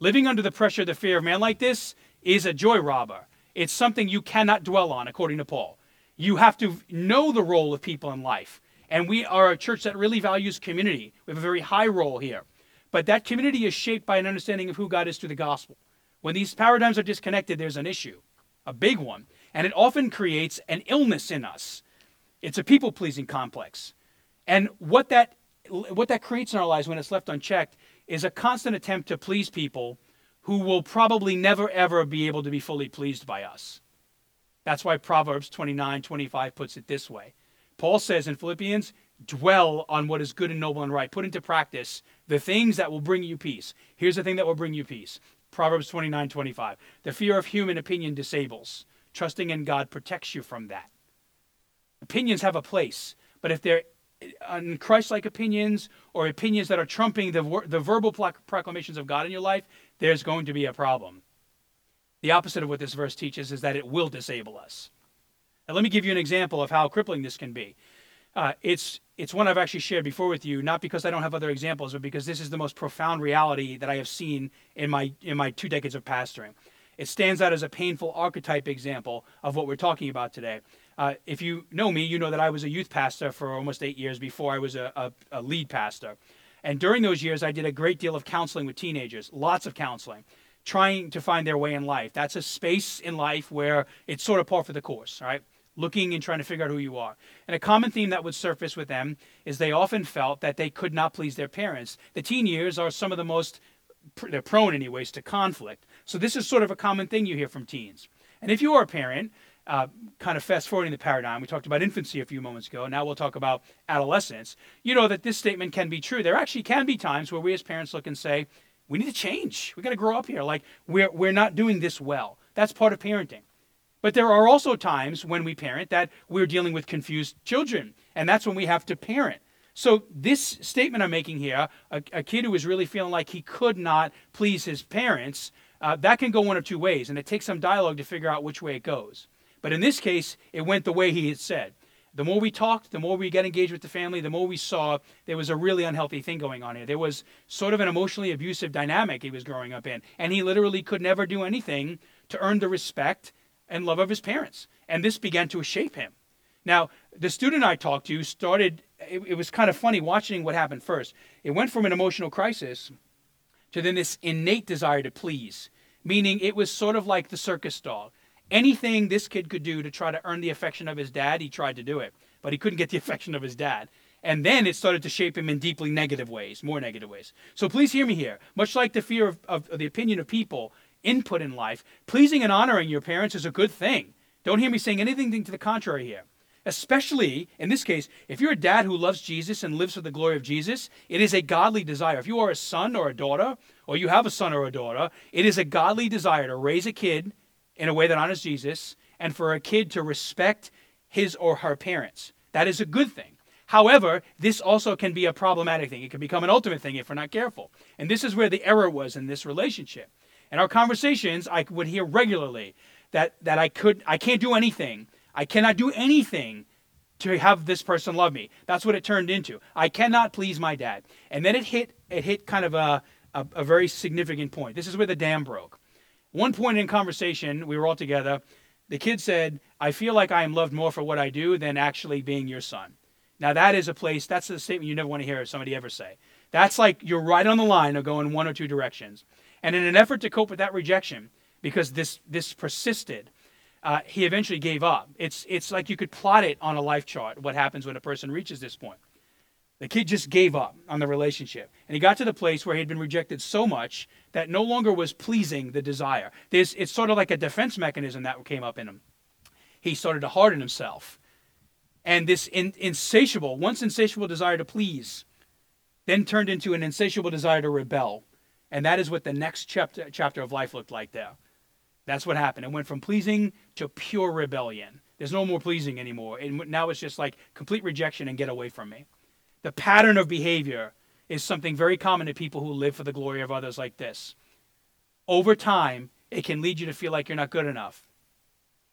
[0.00, 3.26] Living under the pressure of the fear of man like this is a joy robber.
[3.54, 5.78] It's something you cannot dwell on, according to Paul.
[6.16, 8.60] You have to know the role of people in life.
[8.88, 11.12] And we are a church that really values community.
[11.26, 12.42] We have a very high role here.
[12.90, 15.76] But that community is shaped by an understanding of who God is through the gospel.
[16.20, 18.20] When these paradigms are disconnected, there's an issue,
[18.66, 19.26] a big one.
[19.52, 21.82] And it often creates an illness in us.
[22.40, 23.94] It's a people pleasing complex.
[24.46, 25.34] And what that,
[25.68, 27.76] what that creates in our lives when it's left unchecked
[28.08, 29.98] is a constant attempt to please people
[30.42, 33.80] who will probably never ever be able to be fully pleased by us.
[34.64, 37.34] That's why Proverbs 29 25 puts it this way.
[37.76, 38.92] Paul says in Philippians,
[39.24, 41.10] dwell on what is good and noble and right.
[41.10, 43.72] Put into practice the things that will bring you peace.
[43.94, 46.76] Here's the thing that will bring you peace Proverbs 29 25.
[47.02, 48.84] The fear of human opinion disables.
[49.14, 50.90] Trusting in God protects you from that.
[52.02, 53.82] Opinions have a place, but if they're
[54.80, 59.40] Christ-like opinions or opinions that are trumping the, the verbal proclamations of God in your
[59.40, 59.64] life,
[59.98, 61.22] there's going to be a problem.
[62.22, 64.90] The opposite of what this verse teaches is that it will disable us.
[65.68, 67.76] Now, let me give you an example of how crippling this can be.
[68.34, 71.34] Uh, it's it's one I've actually shared before with you, not because I don't have
[71.34, 74.90] other examples, but because this is the most profound reality that I have seen in
[74.90, 76.54] my in my two decades of pastoring.
[76.98, 80.60] It stands out as a painful archetype example of what we're talking about today.
[80.98, 83.84] Uh, if you know me, you know that I was a youth pastor for almost
[83.84, 86.16] eight years before I was a, a, a lead pastor.
[86.64, 89.74] And during those years, I did a great deal of counseling with teenagers, lots of
[89.74, 90.24] counseling,
[90.64, 92.12] trying to find their way in life.
[92.12, 95.40] That's a space in life where it's sort of par for the course, right?
[95.76, 97.16] Looking and trying to figure out who you are.
[97.46, 100.68] And a common theme that would surface with them is they often felt that they
[100.68, 101.96] could not please their parents.
[102.14, 103.60] The teen years are some of the most,
[104.28, 105.86] they're prone, anyways, to conflict.
[106.04, 108.08] So this is sort of a common thing you hear from teens.
[108.42, 109.30] And if you are a parent,
[109.68, 109.86] uh,
[110.18, 112.86] kind of fast forwarding the paradigm, we talked about infancy a few moments ago.
[112.86, 114.56] Now we'll talk about adolescence.
[114.82, 116.22] You know that this statement can be true.
[116.22, 118.46] There actually can be times where we as parents look and say,
[118.88, 119.74] we need to change.
[119.76, 120.42] We got to grow up here.
[120.42, 122.38] Like we're we're not doing this well.
[122.54, 123.42] That's part of parenting.
[124.00, 128.28] But there are also times when we parent that we're dealing with confused children, and
[128.28, 129.42] that's when we have to parent.
[129.74, 133.42] So this statement I'm making here, a, a kid who is really feeling like he
[133.42, 137.26] could not please his parents, uh, that can go one of two ways, and it
[137.26, 139.28] takes some dialogue to figure out which way it goes.
[139.60, 141.74] But in this case, it went the way he had said.
[142.14, 144.56] The more we talked, the more we got engaged with the family, the more we
[144.56, 146.86] saw there was a really unhealthy thing going on here.
[146.86, 150.02] There was sort of an emotionally abusive dynamic he was growing up in.
[150.18, 151.98] And he literally could never do anything
[152.30, 153.32] to earn the respect
[153.68, 154.66] and love of his parents.
[154.88, 156.12] And this began to shape him.
[156.64, 160.54] Now, the student I talked to started, it, it was kind of funny watching what
[160.54, 161.14] happened first.
[161.44, 162.90] It went from an emotional crisis
[163.72, 165.70] to then this innate desire to please,
[166.04, 168.10] meaning it was sort of like the circus dog.
[168.50, 171.48] Anything this kid could do to try to earn the affection of his dad, he
[171.48, 173.88] tried to do it, but he couldn't get the affection of his dad.
[174.22, 177.32] And then it started to shape him in deeply negative ways, more negative ways.
[177.54, 178.38] So please hear me here.
[178.56, 182.42] Much like the fear of, of, of the opinion of people, input in life, pleasing
[182.42, 184.14] and honoring your parents is a good thing.
[184.44, 186.22] Don't hear me saying anything to the contrary here.
[186.66, 190.10] Especially in this case, if you're a dad who loves Jesus and lives for the
[190.10, 192.18] glory of Jesus, it is a godly desire.
[192.18, 193.56] If you are a son or a daughter,
[193.86, 196.86] or you have a son or a daughter, it is a godly desire to raise
[196.86, 197.32] a kid
[197.78, 200.70] in a way that honors Jesus and for a kid to respect
[201.08, 202.32] his or her parents.
[202.52, 203.36] That is a good thing.
[203.66, 206.02] However, this also can be a problematic thing.
[206.02, 207.70] It can become an ultimate thing if we're not careful.
[207.98, 210.10] And this is where the error was in this relationship.
[210.50, 212.74] In our conversations, I would hear regularly
[213.10, 215.08] that, that I could I can't do anything.
[215.34, 216.64] I cannot do anything
[217.20, 218.48] to have this person love me.
[218.66, 219.60] That's what it turned into.
[219.74, 221.04] I cannot please my dad.
[221.30, 223.02] And then it hit it hit kind of a,
[223.34, 224.76] a, a very significant point.
[224.76, 225.77] This is where the dam broke.
[226.32, 228.42] One point in conversation, we were all together.
[228.88, 231.76] The kid said, I feel like I am loved more for what I do than
[231.76, 232.94] actually being your son.
[233.40, 235.88] Now, that is a place, that's a statement you never want to hear somebody ever
[235.88, 236.16] say.
[236.50, 239.24] That's like you're right on the line of going one or two directions.
[239.62, 241.30] And in an effort to cope with that rejection,
[241.62, 243.30] because this, this persisted,
[243.82, 245.08] uh, he eventually gave up.
[245.16, 248.00] It's, it's like you could plot it on a life chart, what happens when a
[248.00, 248.98] person reaches this point.
[249.78, 251.70] The kid just gave up on the relationship.
[251.86, 254.62] And he got to the place where he had been rejected so much that no
[254.62, 256.32] longer was pleasing the desire.
[256.50, 259.00] There's, it's sort of like a defense mechanism that came up in him.
[259.80, 261.20] He started to harden himself.
[262.04, 265.24] And this in, insatiable, once insatiable desire to please,
[266.06, 268.24] then turned into an insatiable desire to rebel.
[268.70, 271.36] And that is what the next chapter, chapter of life looked like there.
[272.06, 272.64] That's what happened.
[272.64, 275.02] It went from pleasing to pure rebellion.
[275.18, 276.38] There's no more pleasing anymore.
[276.38, 279.04] And now it's just like complete rejection and get away from me.
[279.62, 280.92] The pattern of behavior
[281.28, 284.34] is something very common to people who live for the glory of others like this.
[285.26, 288.06] Over time, it can lead you to feel like you're not good enough.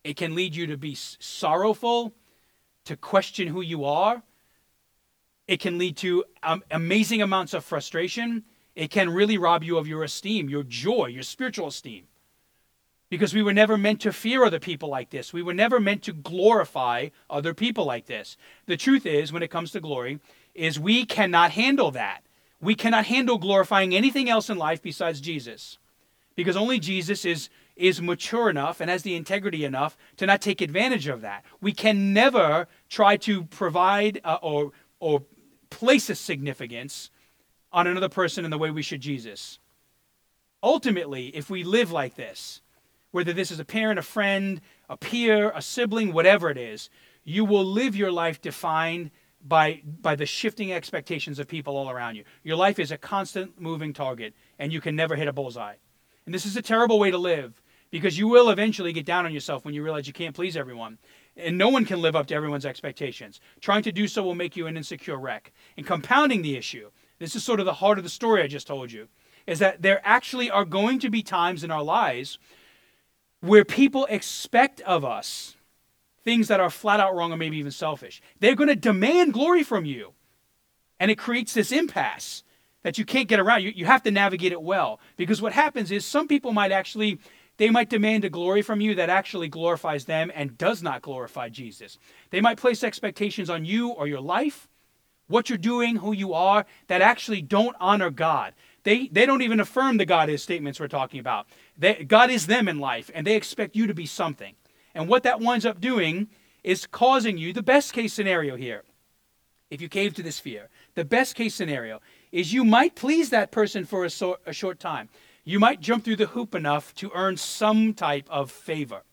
[0.03, 2.13] It can lead you to be sorrowful,
[2.85, 4.21] to question who you are.
[5.47, 8.43] It can lead to um, amazing amounts of frustration.
[8.75, 12.05] It can really rob you of your esteem, your joy, your spiritual esteem.
[13.09, 15.31] Because we were never meant to fear other people like this.
[15.31, 18.35] We were never meant to glorify other people like this.
[18.65, 20.19] The truth is, when it comes to glory,
[20.55, 22.23] is we cannot handle that.
[22.61, 25.77] We cannot handle glorifying anything else in life besides Jesus.
[26.35, 30.61] Because only Jesus is is mature enough and has the integrity enough to not take
[30.61, 31.43] advantage of that.
[31.59, 35.23] We can never try to provide uh, or or
[35.69, 37.11] place a significance
[37.73, 39.59] on another person in the way we should Jesus.
[40.63, 42.61] Ultimately, if we live like this,
[43.11, 46.89] whether this is a parent, a friend, a peer, a sibling, whatever it is,
[47.23, 49.11] you will live your life defined
[49.47, 52.23] by by the shifting expectations of people all around you.
[52.43, 55.75] Your life is a constant moving target and you can never hit a bullseye.
[56.25, 59.33] And this is a terrible way to live because you will eventually get down on
[59.33, 60.97] yourself when you realize you can't please everyone.
[61.37, 63.39] And no one can live up to everyone's expectations.
[63.61, 65.53] Trying to do so will make you an insecure wreck.
[65.77, 68.67] And compounding the issue, this is sort of the heart of the story I just
[68.67, 69.07] told you,
[69.45, 72.39] is that there actually are going to be times in our lives
[73.41, 75.54] where people expect of us
[76.25, 78.21] things that are flat out wrong or maybe even selfish.
[78.39, 80.11] They're going to demand glory from you.
[80.99, 82.43] And it creates this impasse
[82.81, 83.63] that you can't get around.
[83.63, 84.99] You, you have to navigate it well.
[85.15, 87.19] Because what happens is some people might actually
[87.57, 91.49] they might demand a glory from you that actually glorifies them and does not glorify
[91.49, 91.97] Jesus.
[92.29, 94.67] They might place expectations on you or your life,
[95.27, 98.53] what you're doing, who you are, that actually don't honor God.
[98.83, 101.47] They, they don't even affirm the God is statements we're talking about.
[101.77, 104.55] They, God is them in life, and they expect you to be something.
[104.95, 106.29] And what that winds up doing
[106.63, 108.83] is causing you the best case scenario here.
[109.69, 113.51] If you cave to this fear, the best case scenario is you might please that
[113.51, 115.09] person for a, so, a short time
[115.45, 119.03] you might jump through the hoop enough to earn some type of favor.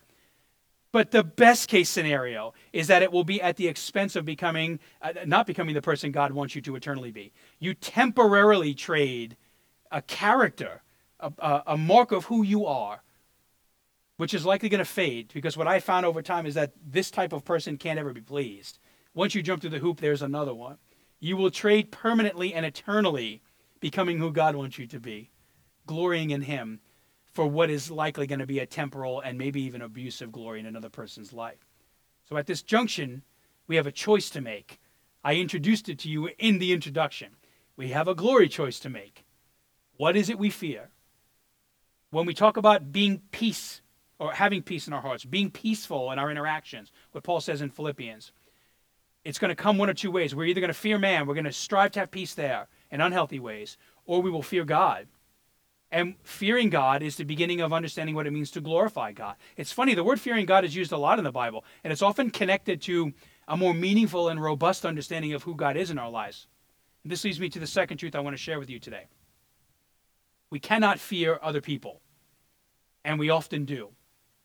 [0.90, 4.80] But the best case scenario is that it will be at the expense of becoming,
[5.00, 7.32] uh, not becoming the person God wants you to eternally be.
[7.58, 9.36] You temporarily trade
[9.90, 10.82] a character,
[11.20, 13.02] a, a, a mark of who you are,
[14.22, 17.10] which is likely going to fade because what I found over time is that this
[17.10, 18.78] type of person can't ever be pleased.
[19.14, 20.78] Once you jump through the hoop, there's another one.
[21.18, 23.42] You will trade permanently and eternally
[23.80, 25.32] becoming who God wants you to be
[25.88, 26.78] glorying in Him
[27.32, 30.66] for what is likely going to be a temporal and maybe even abusive glory in
[30.66, 31.66] another person's life.
[32.28, 33.24] So at this junction,
[33.66, 34.78] we have a choice to make.
[35.24, 37.34] I introduced it to you in the introduction.
[37.76, 39.24] We have a glory choice to make.
[39.96, 40.90] What is it we fear?
[42.10, 43.81] When we talk about being peace
[44.18, 47.70] or having peace in our hearts, being peaceful in our interactions, what Paul says in
[47.70, 48.32] Philippians,
[49.24, 50.34] it's going to come one or two ways.
[50.34, 53.00] We're either going to fear man, we're going to strive to have peace there in
[53.00, 55.06] unhealthy ways, or we will fear God
[55.92, 59.36] and fearing God is the beginning of understanding what it means to glorify God.
[59.58, 62.00] It's funny, the word fearing God is used a lot in the Bible, and it's
[62.00, 63.12] often connected to
[63.46, 66.48] a more meaningful and robust understanding of who God is in our lives.
[67.02, 69.06] And this leads me to the second truth I want to share with you today.
[70.48, 72.00] We cannot fear other people,
[73.04, 73.90] and we often do.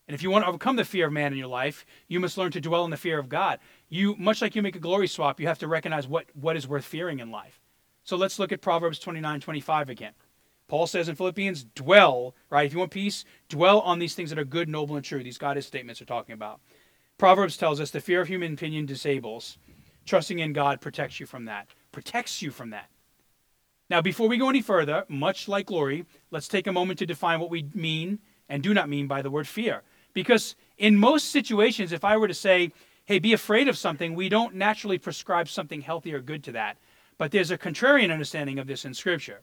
[0.08, 2.38] And if you want to overcome the fear of man in your life, you must
[2.38, 3.60] learn to dwell in the fear of God.
[3.90, 6.68] You, much like you make a glory swap, you have to recognize what, what is
[6.68, 7.60] worth fearing in life.
[8.04, 10.14] So let's look at Proverbs 29 25 again.
[10.70, 12.66] Paul says in Philippians, dwell, right?
[12.66, 15.24] If you want peace, dwell on these things that are good, noble, and true.
[15.24, 16.60] These God is statements are talking about.
[17.18, 19.58] Proverbs tells us the fear of human opinion disables.
[20.06, 22.90] Trusting in God protects you from that, protects you from that.
[23.90, 27.40] Now, before we go any further, much like glory, let's take a moment to define
[27.40, 29.84] what we mean and do not mean by the word fear.
[30.18, 32.72] Because in most situations, if I were to say,
[33.06, 36.78] hey, be afraid of something, we don't naturally prescribe something healthy or good to that.
[37.20, 39.42] But there's a contrarian understanding of this in Scripture.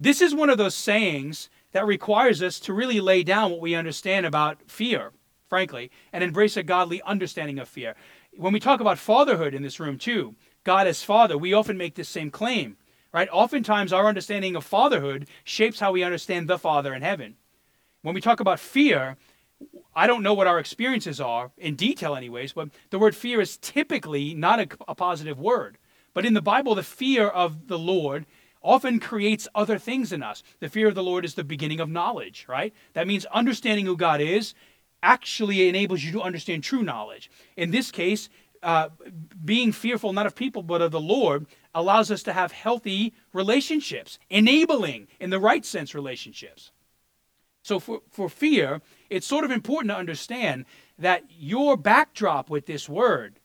[0.00, 3.76] This is one of those sayings that requires us to really lay down what we
[3.76, 5.12] understand about fear,
[5.48, 7.94] frankly, and embrace a godly understanding of fear.
[8.36, 11.94] When we talk about fatherhood in this room, too, God as Father, we often make
[11.94, 12.76] this same claim,
[13.12, 13.28] right?
[13.30, 17.36] Oftentimes, our understanding of fatherhood shapes how we understand the Father in heaven.
[18.02, 19.16] When we talk about fear,
[19.94, 23.56] I don't know what our experiences are in detail, anyways, but the word fear is
[23.56, 25.78] typically not a, a positive word.
[26.14, 28.26] But in the Bible, the fear of the Lord
[28.62, 30.42] often creates other things in us.
[30.60, 32.74] The fear of the Lord is the beginning of knowledge, right?
[32.92, 34.54] That means understanding who God is
[35.02, 37.30] actually enables you to understand true knowledge.
[37.56, 38.28] In this case,
[38.62, 38.90] uh,
[39.42, 44.18] being fearful not of people but of the Lord allows us to have healthy relationships,
[44.28, 46.70] enabling, in the right sense, relationships.
[47.62, 50.64] So for, for fear, it's sort of important to understand
[50.98, 53.40] that your backdrop with this word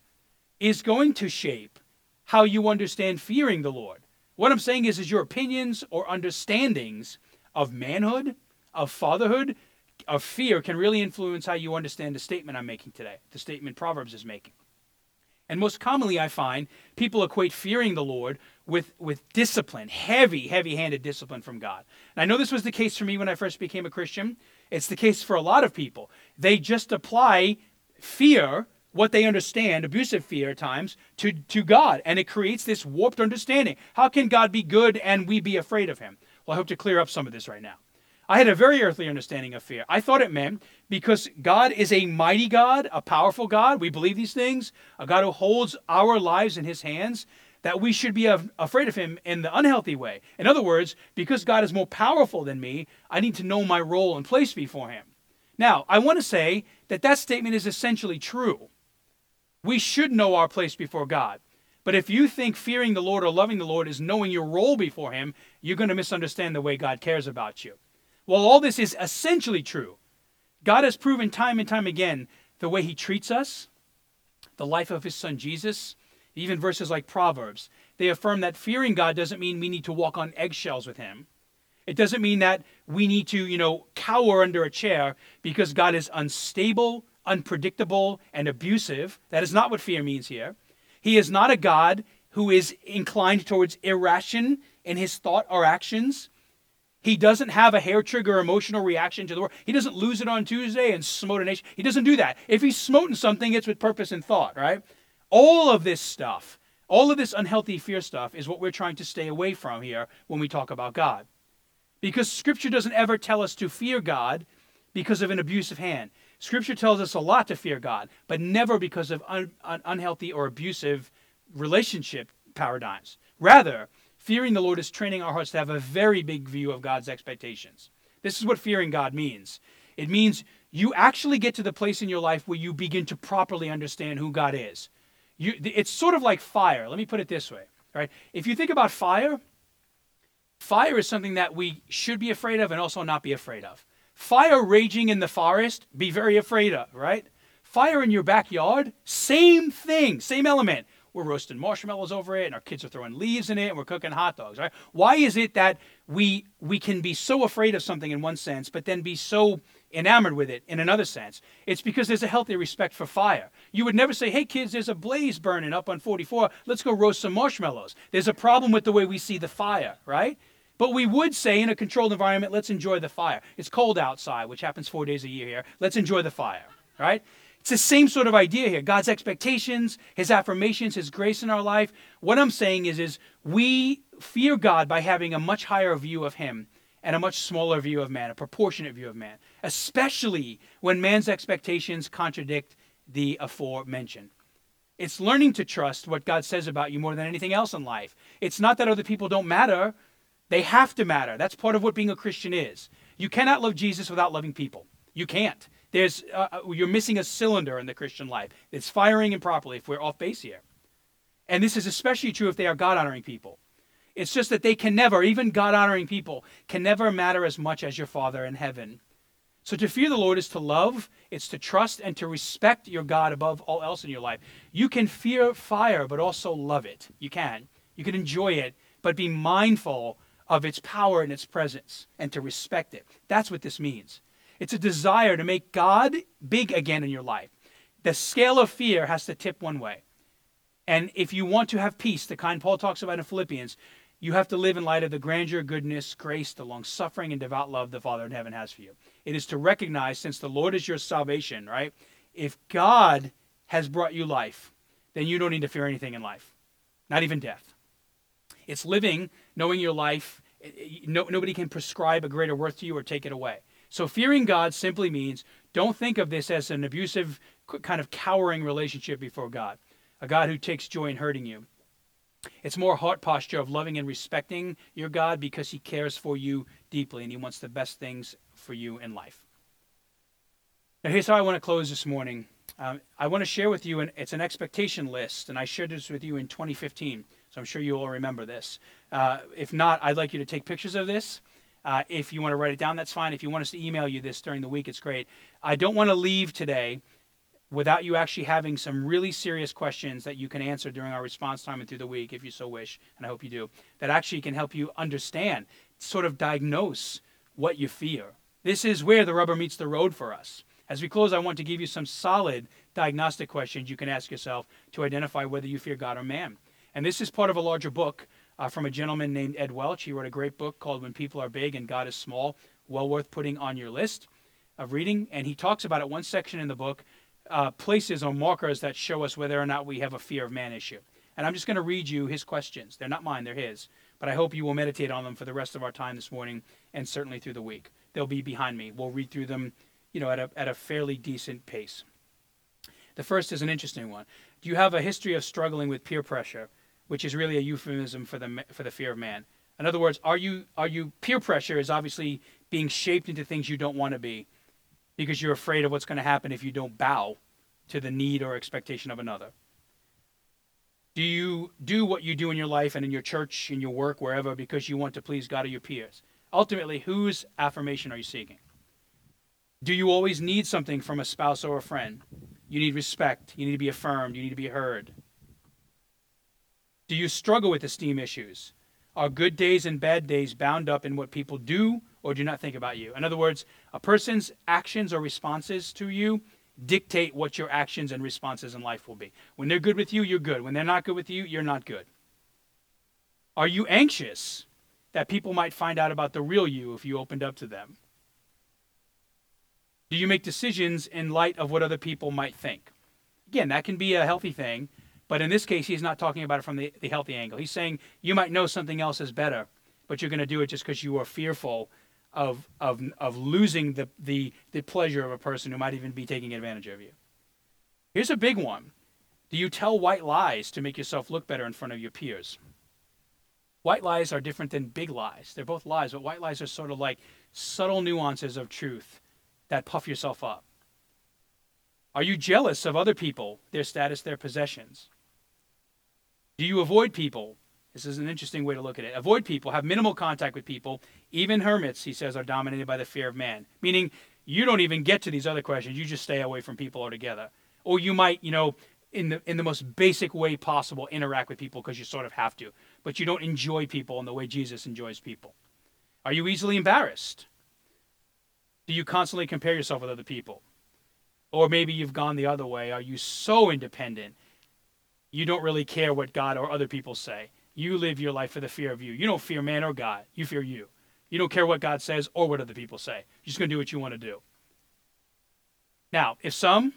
[0.59, 1.79] is going to shape
[2.25, 4.01] how you understand fearing the Lord.
[4.35, 7.17] What I'm saying is, is your opinions or understandings
[7.53, 8.35] of manhood,
[8.73, 9.55] of fatherhood,
[10.07, 13.77] of fear can really influence how you understand the statement I'm making today, the statement
[13.77, 14.53] Proverbs is making.
[15.47, 20.75] And most commonly, I find people equate fearing the Lord with, with discipline, heavy, heavy
[20.75, 21.85] handed discipline from God.
[22.15, 24.37] And I know this was the case for me when I first became a Christian.
[24.71, 26.09] It's the case for a lot of people.
[26.37, 27.57] They just apply
[27.99, 32.01] fear, what they understand, abusive fear at times, to, to God.
[32.05, 33.75] And it creates this warped understanding.
[33.93, 36.17] How can God be good and we be afraid of him?
[36.45, 37.75] Well, I hope to clear up some of this right now.
[38.27, 39.85] I had a very earthly understanding of fear.
[39.87, 44.15] I thought it meant because God is a mighty God, a powerful God, we believe
[44.15, 47.27] these things, a God who holds our lives in his hands,
[47.65, 48.27] that we should be
[48.59, 50.21] afraid of him in the unhealthy way.
[50.37, 53.81] In other words, because God is more powerful than me, I need to know my
[53.81, 55.03] role and place before him.
[55.57, 58.69] Now, I want to say that that statement is essentially true.
[59.63, 61.39] We should know our place before God.
[61.83, 64.77] But if you think fearing the Lord or loving the Lord is knowing your role
[64.77, 67.79] before him, you're going to misunderstand the way God cares about you.
[68.27, 69.97] Well, all this is essentially true.
[70.63, 72.27] God has proven time and time again
[72.59, 73.69] the way he treats us,
[74.57, 75.95] the life of his son Jesus,
[76.35, 77.69] even verses like Proverbs.
[77.97, 81.27] They affirm that fearing God doesn't mean we need to walk on eggshells with him.
[81.87, 85.95] It doesn't mean that we need to, you know, cower under a chair because God
[85.95, 89.19] is unstable, unpredictable, and abusive.
[89.29, 90.55] That is not what fear means here.
[90.99, 96.29] He is not a God who is inclined towards irration in his thought or actions.
[97.01, 99.51] He doesn't have a hair trigger emotional reaction to the word.
[99.63, 101.65] He doesn't lose it on Tuesday and smote a nation.
[101.75, 102.37] He doesn't do that.
[102.47, 104.81] If he's smoting something, it's with purpose and thought, right?
[105.35, 109.03] All of this stuff, all of this unhealthy fear stuff is what we're trying to
[109.03, 111.27] stay away from here when we talk about God.
[111.99, 114.45] Because Scripture doesn't ever tell us to fear God
[114.93, 116.11] because of an abusive hand.
[116.39, 120.31] Scripture tells us a lot to fear God, but never because of un- un- unhealthy
[120.31, 121.11] or abusive
[121.53, 123.17] relationship paradigms.
[123.37, 123.89] Rather,
[124.25, 127.07] Fearing the Lord is training our hearts to have a very big view of God's
[127.07, 127.91] expectations.
[128.23, 129.59] This is what fearing God means.
[129.97, 133.15] It means you actually get to the place in your life where you begin to
[133.15, 134.89] properly understand who God is.
[135.37, 136.87] You, it's sort of like fire.
[136.87, 138.09] Let me put it this way, right?
[138.33, 139.39] If you think about fire,
[140.59, 143.85] fire is something that we should be afraid of and also not be afraid of.
[144.13, 147.25] Fire raging in the forest, be very afraid of, right?
[147.63, 152.61] Fire in your backyard, same thing, same element we're roasting marshmallows over it and our
[152.61, 155.53] kids are throwing leaves in it and we're cooking hot dogs right why is it
[155.53, 159.15] that we we can be so afraid of something in one sense but then be
[159.15, 159.61] so
[159.93, 161.41] enamored with it in another sense.
[161.65, 163.49] It's because there's a healthy respect for fire.
[163.71, 166.91] You would never say hey kids there's a blaze burning up on 44 let's go
[166.91, 167.95] roast some marshmallows.
[168.11, 170.37] There's a problem with the way we see the fire right?
[170.77, 173.41] But we would say in a controlled environment let's enjoy the fire.
[173.57, 175.63] It's cold outside which happens four days a year here.
[175.79, 176.65] Let's enjoy the fire
[176.99, 177.23] right?
[177.59, 178.83] It's the same sort of idea here.
[178.83, 181.91] God's expectations, his affirmations, his grace in our life.
[182.19, 186.35] What I'm saying is is we fear God by having a much higher view of
[186.35, 186.67] him
[187.01, 191.27] and a much smaller view of man, a proportionate view of man, especially when man's
[191.27, 192.75] expectations contradict
[193.07, 194.29] the aforementioned.
[194.99, 198.15] It's learning to trust what God says about you more than anything else in life.
[198.41, 199.95] It's not that other people don't matter,
[200.49, 201.35] they have to matter.
[201.35, 202.89] That's part of what being a Christian is.
[203.17, 204.85] You cannot love Jesus without loving people.
[205.15, 205.67] You can't.
[205.89, 208.51] There's, uh, uh, you're missing a cylinder in the Christian life.
[208.71, 210.61] It's firing improperly if we're off base here.
[211.49, 213.57] And this is especially true if they are God honoring people.
[214.13, 217.83] It's just that they can never, even God honoring people, can never matter as much
[217.83, 219.01] as your Father in heaven.
[219.65, 223.01] So to fear the Lord is to love, it's to trust and to respect your
[223.03, 224.39] God above all else in your life.
[224.71, 227.07] You can fear fire, but also love it.
[227.17, 227.67] You can.
[227.95, 232.41] You can enjoy it, but be mindful of its power and its presence and to
[232.41, 233.07] respect it.
[233.27, 234.21] That's what this means.
[234.59, 236.15] It's a desire to make God
[236.47, 237.49] big again in your life.
[238.03, 240.03] The scale of fear has to tip one way.
[240.87, 243.77] And if you want to have peace, the kind Paul talks about in Philippians,
[244.19, 247.39] you have to live in light of the grandeur, goodness, grace, the long suffering, and
[247.39, 248.91] devout love the Father in heaven has for you.
[249.25, 251.93] It is to recognize, since the Lord is your salvation, right?
[252.33, 253.31] If God
[253.67, 254.71] has brought you life,
[255.13, 256.53] then you don't need to fear anything in life,
[257.09, 257.73] not even death.
[258.67, 260.41] It's living, knowing your life.
[260.63, 263.59] Eh, eh, no, nobody can prescribe a greater worth to you or take it away.
[263.89, 265.43] So fearing God simply means
[265.73, 267.39] don't think of this as an abusive,
[267.81, 269.77] kind of cowering relationship before God,
[270.21, 271.65] a God who takes joy in hurting you.
[272.63, 276.65] It's more heart posture of loving and respecting your God because he cares for you
[276.89, 279.45] deeply and he wants the best things for you in life.
[281.03, 282.47] Now, here's how I want to close this morning.
[282.79, 285.91] Um, I want to share with you, and it's an expectation list, and I shared
[285.91, 288.79] this with you in 2015, so I'm sure you all remember this.
[289.11, 291.41] Uh, if not, I'd like you to take pictures of this.
[291.85, 293.33] Uh, if you want to write it down, that's fine.
[293.33, 295.27] If you want us to email you this during the week, it's great.
[295.61, 297.01] I don't want to leave today
[297.71, 301.63] without you actually having some really serious questions that you can answer during our response
[301.63, 304.09] time and through the week, if you so wish, and I hope you do, that
[304.09, 305.65] actually can help you understand,
[305.97, 307.21] sort of diagnose
[307.55, 308.33] what you fear.
[308.63, 310.63] This is where the rubber meets the road for us.
[310.87, 314.29] As we close, I want to give you some solid diagnostic questions you can ask
[314.29, 316.57] yourself to identify whether you fear God or man.
[316.93, 318.27] And this is part of a larger book
[318.59, 320.03] uh, from a gentleman named Ed Welch.
[320.03, 322.55] He wrote a great book called When People Are Big and God is Small,
[322.87, 324.27] well worth putting on your list
[324.77, 325.27] of reading.
[325.31, 327.03] And he talks about it one section in the book,
[327.49, 330.51] uh, places or markers that show us whether or not we have a fear of
[330.51, 330.99] man issue.
[331.37, 332.97] And I'm just going to read you his questions.
[332.97, 333.89] They're not mine, they're his.
[334.19, 336.31] But I hope you will meditate on them for the rest of our time this
[336.31, 336.61] morning
[336.93, 337.91] and certainly through the week.
[338.13, 338.91] They'll be behind me.
[338.91, 339.73] We'll read through them,
[340.13, 342.03] you know, at a, at a fairly decent pace.
[343.15, 344.25] The first is an interesting one.
[344.61, 346.69] Do you have a history of struggling with peer pressure?
[347.07, 349.45] which is really a euphemism for the for the fear of man.
[349.79, 353.69] In other words, are you are you peer pressure is obviously being shaped into things
[353.69, 354.47] you don't want to be
[355.17, 357.37] because you're afraid of what's going to happen if you don't bow
[357.89, 359.51] to the need or expectation of another.
[361.13, 363.91] Do you do what you do in your life and in your church, in your
[363.91, 366.21] work, wherever, because you want to please God or your peers?
[366.51, 368.57] Ultimately, whose affirmation are you seeking?
[369.83, 372.21] Do you always need something from a spouse or a friend?
[372.67, 373.53] You need respect.
[373.55, 374.35] You need to be affirmed.
[374.35, 375.11] You need to be heard.
[377.07, 378.73] Do you struggle with esteem issues?
[379.15, 382.59] Are good days and bad days bound up in what people do or do not
[382.59, 383.13] think about you?
[383.15, 383.65] In other words,
[383.95, 386.41] a person's actions or responses to you
[386.85, 389.31] dictate what your actions and responses in life will be.
[389.55, 390.61] When they're good with you, you're good.
[390.61, 392.05] When they're not good with you, you're not good.
[393.55, 394.65] Are you anxious
[395.13, 397.95] that people might find out about the real you if you opened up to them?
[400.09, 402.91] Do you make decisions in light of what other people might think?
[403.47, 404.89] Again, that can be a healthy thing,
[405.29, 407.57] but in this case, he's not talking about it from the, the healthy angle.
[407.57, 409.67] He's saying you might know something else is better,
[410.09, 411.89] but you're going to do it just because you are fearful
[412.35, 416.25] of, of, of losing the, the, the pleasure of a person who might even be
[416.25, 417.11] taking advantage of you.
[418.13, 418.91] Here's a big one
[419.49, 422.59] Do you tell white lies to make yourself look better in front of your peers?
[423.81, 425.53] White lies are different than big lies.
[425.53, 427.19] They're both lies, but white lies are sort of like
[427.53, 429.21] subtle nuances of truth
[429.67, 430.63] that puff yourself up.
[432.15, 435.09] Are you jealous of other people, their status, their possessions?
[436.57, 437.57] Do you avoid people?
[437.93, 439.13] This is an interesting way to look at it.
[439.13, 441.01] Avoid people, have minimal contact with people.
[441.35, 443.65] Even hermits, he says, are dominated by the fear of man.
[443.81, 444.11] Meaning,
[444.45, 445.97] you don't even get to these other questions.
[445.97, 447.49] You just stay away from people altogether.
[447.83, 448.75] Or you might, you know,
[449.11, 452.33] in the in the most basic way possible, interact with people because you sort of
[452.33, 452.71] have to.
[453.03, 455.53] But you don't enjoy people in the way Jesus enjoys people.
[456.25, 457.47] Are you easily embarrassed?
[458.87, 460.61] Do you constantly compare yourself with other people?
[461.51, 462.91] Or maybe you've gone the other way.
[462.91, 464.35] Are you so independent
[465.35, 467.49] you don't really care what God or other people say.
[467.73, 469.11] You live your life for the fear of you.
[469.11, 470.23] You don't fear man or God.
[470.33, 470.87] You fear you.
[471.29, 473.25] You don't care what God says or what other people say.
[473.43, 474.41] You're just going to do what you want to do.
[476.13, 476.93] Now, if some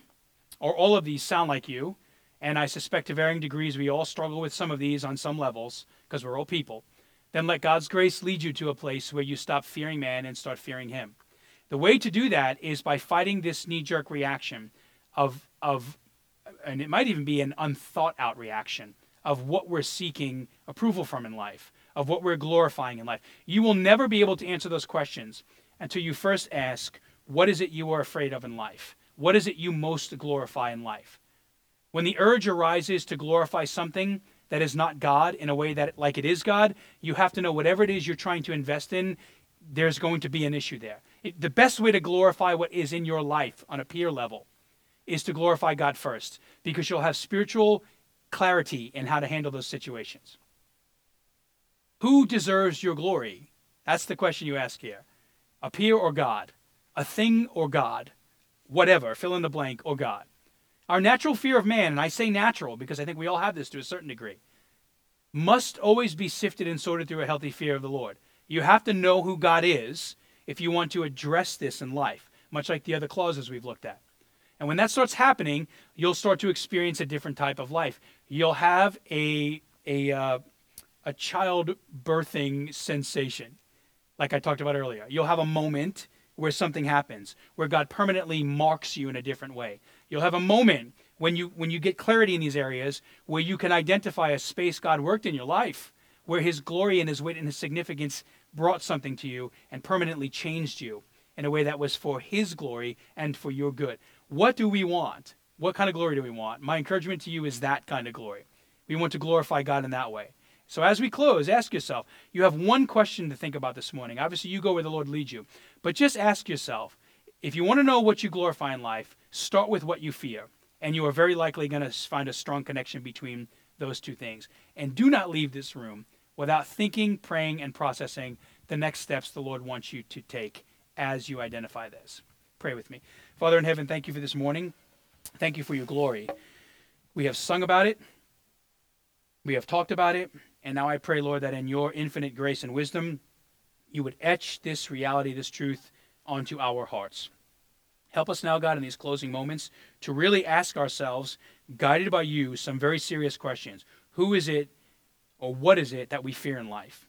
[0.60, 1.96] or all of these sound like you,
[2.40, 5.38] and I suspect to varying degrees we all struggle with some of these on some
[5.38, 6.84] levels because we're all people,
[7.32, 10.36] then let God's grace lead you to a place where you stop fearing man and
[10.36, 11.16] start fearing him.
[11.68, 14.70] The way to do that is by fighting this knee jerk reaction
[15.16, 15.98] of, of
[16.64, 21.26] and it might even be an unthought out reaction of what we're seeking approval from
[21.26, 23.20] in life, of what we're glorifying in life.
[23.44, 25.42] You will never be able to answer those questions
[25.80, 28.96] until you first ask, What is it you are afraid of in life?
[29.16, 31.18] What is it you most glorify in life?
[31.90, 35.98] When the urge arises to glorify something that is not God in a way that
[35.98, 38.92] like it is God, you have to know whatever it is you're trying to invest
[38.92, 39.16] in,
[39.68, 41.00] there's going to be an issue there.
[41.24, 44.46] It, the best way to glorify what is in your life on a peer level
[45.04, 47.82] is to glorify God first because you'll have spiritual
[48.30, 50.38] clarity in how to handle those situations.
[52.00, 53.50] Who deserves your glory?
[53.84, 55.04] That's the question you ask here.
[55.62, 56.52] A peer or God?
[56.94, 58.12] A thing or God?
[58.66, 60.24] Whatever, fill in the blank, or God.
[60.88, 63.54] Our natural fear of man, and I say natural because I think we all have
[63.54, 64.38] this to a certain degree,
[65.32, 68.18] must always be sifted and sorted through a healthy fear of the Lord.
[68.46, 72.30] You have to know who God is if you want to address this in life,
[72.50, 74.00] much like the other clauses we've looked at.
[74.58, 78.00] And when that starts happening, you'll start to experience a different type of life.
[78.28, 80.38] You'll have a a uh,
[81.08, 83.56] a child birthing sensation,
[84.18, 85.06] like I talked about earlier.
[85.08, 86.06] You'll have a moment
[86.36, 89.80] where something happens, where God permanently marks you in a different way.
[90.10, 93.56] You'll have a moment when you when you get clarity in these areas where you
[93.56, 95.94] can identify a space God worked in your life,
[96.26, 100.28] where His glory and His weight and His significance brought something to you and permanently
[100.28, 101.04] changed you
[101.38, 103.98] in a way that was for His glory and for your good.
[104.28, 105.36] What do we want?
[105.56, 106.60] What kind of glory do we want?
[106.60, 108.44] My encouragement to you is that kind of glory.
[108.86, 110.32] We want to glorify God in that way.
[110.68, 114.18] So as we close, ask yourself you have one question to think about this morning.
[114.18, 115.46] Obviously, you go where the Lord leads you.
[115.82, 116.96] But just ask yourself
[117.42, 120.44] if you want to know what you glorify in life, start with what you fear.
[120.80, 123.48] And you are very likely going to find a strong connection between
[123.78, 124.48] those two things.
[124.76, 126.06] And do not leave this room
[126.36, 128.36] without thinking, praying, and processing
[128.68, 130.64] the next steps the Lord wants you to take
[130.96, 132.22] as you identify this.
[132.58, 133.00] Pray with me.
[133.36, 134.72] Father in heaven, thank you for this morning.
[135.38, 136.28] Thank you for your glory.
[137.14, 138.00] We have sung about it,
[139.44, 140.30] we have talked about it,
[140.62, 143.20] and now I pray, Lord, that in your infinite grace and wisdom,
[143.90, 145.90] you would etch this reality, this truth
[146.26, 147.30] onto our hearts.
[148.10, 151.38] Help us now, God, in these closing moments to really ask ourselves,
[151.76, 153.84] guided by you, some very serious questions.
[154.12, 154.68] Who is it
[155.38, 157.07] or what is it that we fear in life?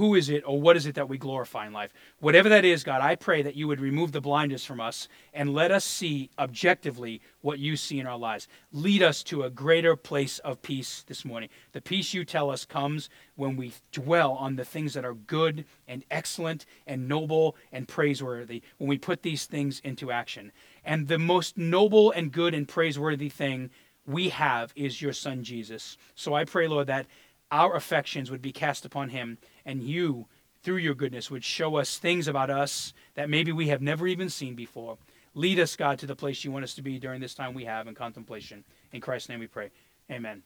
[0.00, 1.92] Who is it or what is it that we glorify in life?
[2.20, 5.52] Whatever that is, God, I pray that you would remove the blindness from us and
[5.52, 8.48] let us see objectively what you see in our lives.
[8.72, 11.50] Lead us to a greater place of peace this morning.
[11.72, 15.66] The peace you tell us comes when we dwell on the things that are good
[15.86, 20.50] and excellent and noble and praiseworthy, when we put these things into action.
[20.82, 23.68] And the most noble and good and praiseworthy thing
[24.06, 25.98] we have is your son Jesus.
[26.14, 27.06] So I pray, Lord, that
[27.50, 30.26] our affections would be cast upon him and you,
[30.62, 34.28] through your goodness, would show us things about us that maybe we have never even
[34.28, 34.98] seen before.
[35.34, 37.64] Lead us, God, to the place you want us to be during this time we
[37.64, 38.64] have in contemplation.
[38.92, 39.70] In Christ's name we pray.
[40.10, 40.42] Amen.